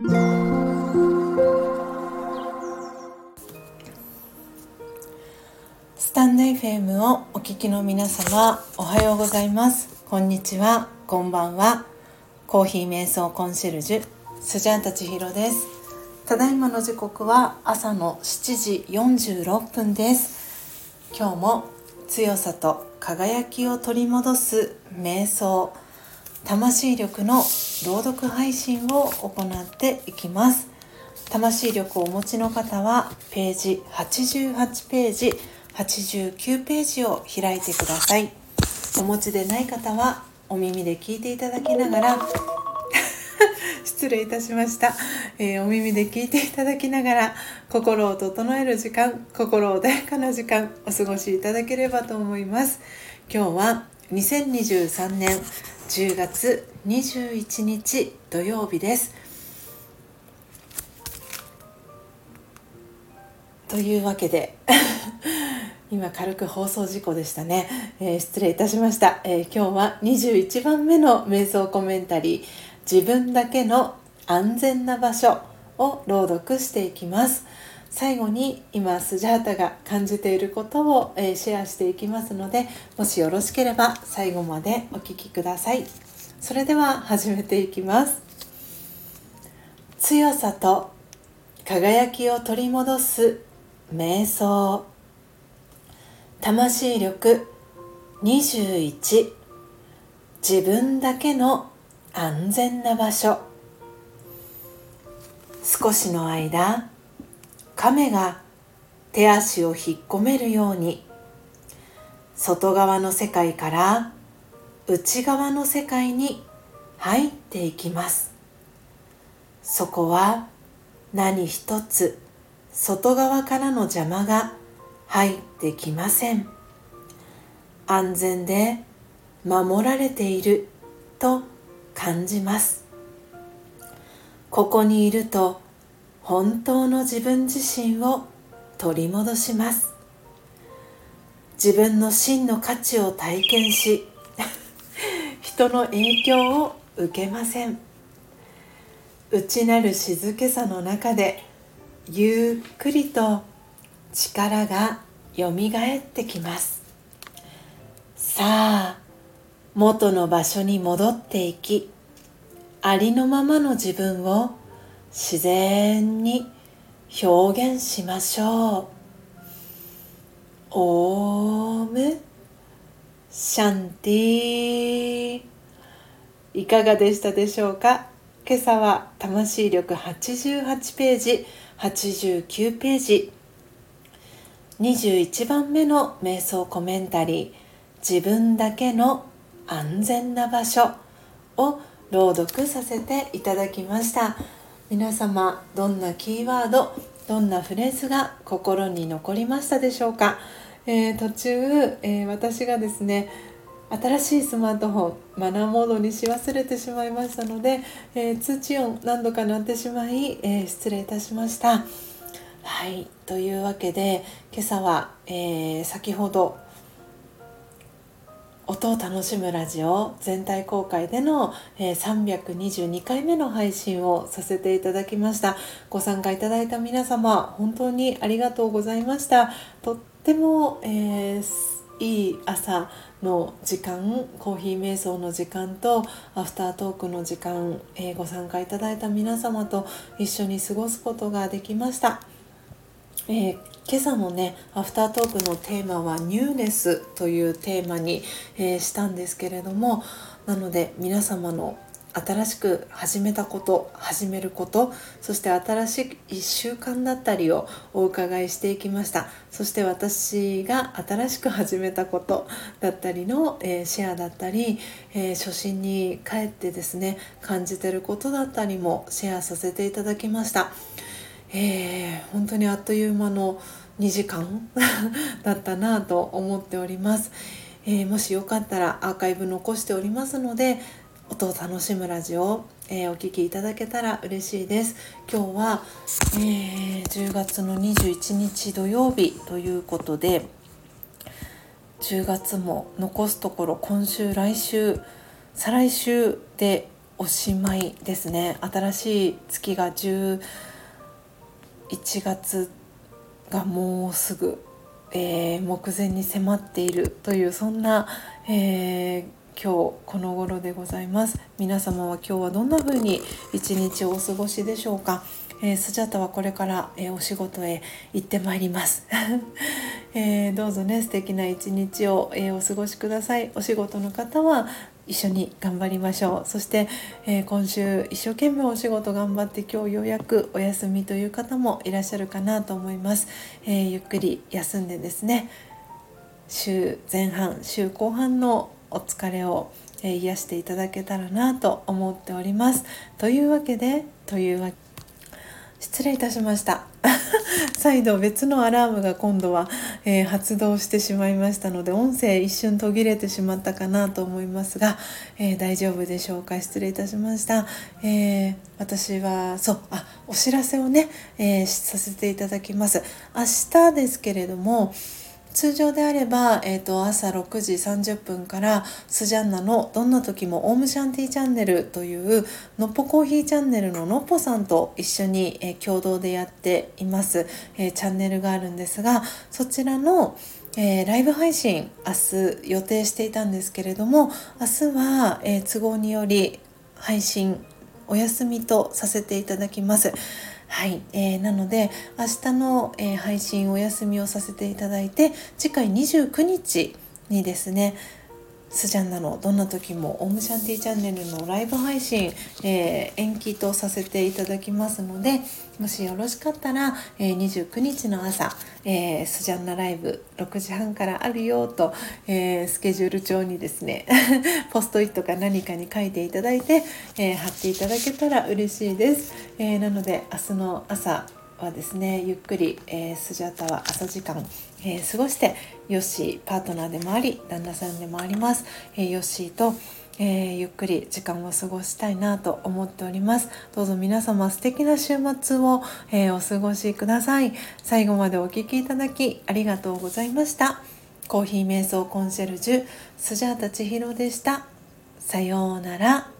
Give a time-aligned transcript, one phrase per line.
[0.00, 0.04] ス
[6.12, 10.04] タンド FM をお聞きの皆様おはようございます。
[10.08, 10.86] こんにちは。
[11.08, 11.84] こんばんは。
[12.46, 14.06] コーヒー瞑想コンシェルジュ
[14.40, 15.66] スジャータ千尋です。
[16.28, 20.94] ただいまの時刻は朝の7時46分です。
[21.12, 21.64] 今日も
[22.06, 25.72] 強さと輝きを取り戻す瞑想。
[26.44, 27.36] 魂力の
[27.84, 30.68] 朗読配信を行っていきます。
[31.30, 35.32] 魂力をお持ちの方はページ88ページ
[35.74, 38.32] 89ページを開いてください。
[38.98, 42.18] お持ちでない方はお耳で聞いていただきながら
[43.84, 44.94] 失礼いたしました、
[45.38, 47.34] えー、お耳で聞いていただきながら
[47.68, 52.80] 心を整える時間心穏やかな時間お過ごしいただければと思います。
[53.32, 55.38] 今日は2023年
[55.88, 59.14] 10月21日土曜日です。
[63.68, 64.54] というわけで
[65.90, 72.44] 今軽く放送事故でしたね、えー、失礼いたしました、えー、今日は21番目の瞑想コメンタリー
[72.90, 73.94] 自分だけの
[74.26, 75.40] 安全な場所
[75.78, 77.46] を朗読していきます。
[77.98, 85.84] 最後に今スジャータが感じていることを、えー、シェアしていきますのでもしよろしければ最後までお聞きください。
[86.40, 88.22] それでは始めていきます。
[89.98, 90.92] 強さと
[91.64, 93.40] 輝きを取り戻す
[93.92, 94.86] 瞑想。
[96.40, 97.48] 魂力。
[98.22, 99.32] 21
[100.40, 101.72] 自分だけの
[102.12, 103.40] 安全な場所。
[105.64, 106.92] 少しの間
[107.78, 108.40] 亀が
[109.12, 111.06] 手足を引っ込めるように
[112.34, 114.12] 外側の世界から
[114.88, 116.42] 内側の世界に
[116.96, 118.34] 入っていきます。
[119.62, 120.48] そこは
[121.14, 122.18] 何一つ
[122.72, 124.54] 外側からの邪魔が
[125.06, 126.48] 入ってきません。
[127.86, 128.82] 安全で
[129.44, 130.66] 守られている
[131.20, 131.42] と
[131.94, 132.84] 感じます。
[134.50, 135.67] ここにいると
[136.28, 138.26] 本当の自分自身を
[138.76, 139.94] 取り戻します。
[141.54, 144.06] 自分の真の価値を体験し
[145.40, 147.78] 人の影響を受けません。
[149.30, 151.42] 内なる静けさの中で
[152.10, 153.40] ゆっくりと
[154.12, 155.00] 力が
[155.34, 156.82] よみがえってきます。
[158.18, 158.98] さあ
[159.74, 161.88] 元の場所に戻っていき
[162.82, 164.57] ありのままの自分を
[165.10, 166.50] 自然に
[167.22, 168.86] 表現しましょう。
[170.70, 172.20] オーム。
[173.30, 175.42] シャンティ。
[176.54, 178.06] いかがでしたでしょうか？
[178.46, 181.46] 今朝は魂力88ページ
[181.78, 183.32] 89ページ。
[184.80, 189.24] 21番目の瞑想コメンタリー自分だけの
[189.66, 190.92] 安全な場所
[191.56, 191.80] を
[192.10, 194.36] 朗読させていただきました。
[194.90, 196.94] 皆様どんなキーワード
[197.28, 200.38] どんなフレーズが心に残りましたでしょうか、
[200.86, 201.50] えー、途中、
[202.00, 203.28] えー、私がですね
[203.90, 207.80] 新しいスマートフォンマナーモードにし忘れてしまいましたので、
[208.14, 211.84] えー、通知音何度か鳴ってしまい、えー、失礼いたしました。
[212.62, 216.56] はいというわけで今朝は、えー、先ほど
[218.68, 225.56] 音を楽しむラジオ全体公開での、え、322回目の配信をさせていただきました。
[225.88, 229.50] ご参加いただいた皆様本当にありがとうございました。
[229.80, 232.88] とっても、えーいい朝
[233.24, 236.04] の時間コーヒー瞑想の時間と
[236.36, 239.84] アフタートークの時間、えー、ご参加いただいた皆様と
[240.16, 242.20] 一緒に過ごすことができました、
[243.26, 243.52] えー、
[243.88, 248.22] 今朝のねアフタートークのテーマはニューネスというテーマに、
[248.56, 250.04] えー、したんですけれども
[250.46, 251.78] なので皆様の
[252.14, 259.28] 新しく始めたこと始めることそして新しい習慣だったりをお伺いしていきました。
[259.50, 262.48] そして私が新しく始めたこと
[262.80, 264.78] だったりの、えー、シェアだったり、
[265.14, 270.70] えー、初心に帰ってですね感じてることだったりもシェアさせていただきました、
[271.52, 273.60] えー、本当にあっという間の
[274.00, 274.68] 2時間
[275.42, 277.30] だったなと思っております、
[277.86, 280.78] えもしよかったらアーカイブ残しておりますので
[281.30, 284.96] 音を楽しむラジオ、えー、お聴きいただけたら嬉しいです。
[285.30, 285.82] 今日は、
[286.36, 290.46] えー、10月の21日土曜日ということで
[292.00, 295.00] 10月も残すところ今週来週
[295.54, 298.56] 再来週でおしまいですね。
[298.60, 299.92] 新しい月が
[301.90, 302.70] 1月
[303.50, 304.62] がもうすぐ、
[305.12, 308.06] えー、目前に迫っているというそんな、
[308.48, 309.22] えー、
[309.60, 311.40] 今日この頃でございます。
[311.58, 313.20] 皆様は今日はどんな風に
[313.52, 315.24] 一日をお過ごしでしょうか、
[315.62, 317.82] えー、スジャタはこれから、えー、お仕事へ
[318.12, 319.06] 行ってまいります、
[320.14, 323.50] えー、どうぞね素敵な一日を、えお過ごしください。
[323.54, 324.68] お仕事の方は
[325.08, 326.48] 一緒に頑張りましょう。
[326.48, 326.88] そして、
[327.26, 333.26] えー、今週一生懸命お仕事頑張って今日ようやくお休みという方もいらっしゃるかなと思います、
[333.64, 335.50] えー、ゆっくり休んでですね
[336.48, 339.72] 週前半週後半のお疲れを、
[340.02, 342.84] えー、癒していただけたらなと思っております。
[343.18, 344.74] というわけでというわけ
[345.80, 346.86] 失礼いたしました。
[347.78, 349.68] 再度別のアラームが今度は、
[350.04, 354.98] えー、発動してしまいましたので音声一瞬途切れてしまったかなと思いますが、
[355.38, 356.60] えー、大丈夫でしょうか？
[356.60, 357.66] 失礼いたしました、
[358.02, 361.08] えー、私はそうあお知らせをね、
[361.38, 363.02] えさせていただきます。
[363.34, 364.92] 明日ですけれども
[365.58, 372.46] 通常であれば、えーと、朝6時30分からスジャンナの「どんな時もオウムシャンティーチャンネル」という
[372.78, 377.44] のっぽコーヒーチャンネルののっぽさんと一緒に、えー、共同でやっています、
[377.76, 380.36] えー、チャンネルがあるんですがそちらの、
[380.76, 384.30] えー、ライブ配信明日予定していたんですけれども
[384.60, 386.60] 明日は、え都合により
[386.94, 387.58] 配信
[388.06, 390.12] お休みとさせていただきます。
[390.68, 396.94] はい、えー、なので明日の、えー、配信お休みをさせていただいて次回29日
[397.30, 397.94] にですね
[398.70, 402.32] スジャンナのどんな時もオムシャンティチャンネルのライブ配信、
[402.62, 405.40] えー、延期とさせていただきますので
[405.78, 408.54] もしよろしかったら、えー、29日の朝、
[408.84, 411.94] えー、スジャンナライブ6時半からあるよと、
[412.26, 414.06] えー、スケジュール帳にですね
[414.72, 416.82] ポストイットか何かに書いていただいて、
[417.16, 421.26] え貼っていただけたら嬉しいです、えなので明日の朝
[421.58, 424.44] はですねゆっくり、えースジャタは朝時間
[424.84, 425.56] えー、過ごして
[425.88, 428.64] ヨッシーパートナーでもあり旦那さんでもあります、
[428.96, 429.74] えー、ヨッシーと、
[430.20, 433.48] え、ゆっくり時間を過ごしたいなと思っております。
[433.74, 437.52] どうぞ皆様素敵な週末を、えお過ごしください。
[437.82, 440.82] 最後までお聴きいただきありがとうございました。
[441.28, 444.66] コーヒー瞑想コンシェルジュスジャータ千尋でした。
[445.20, 446.37] さようなら。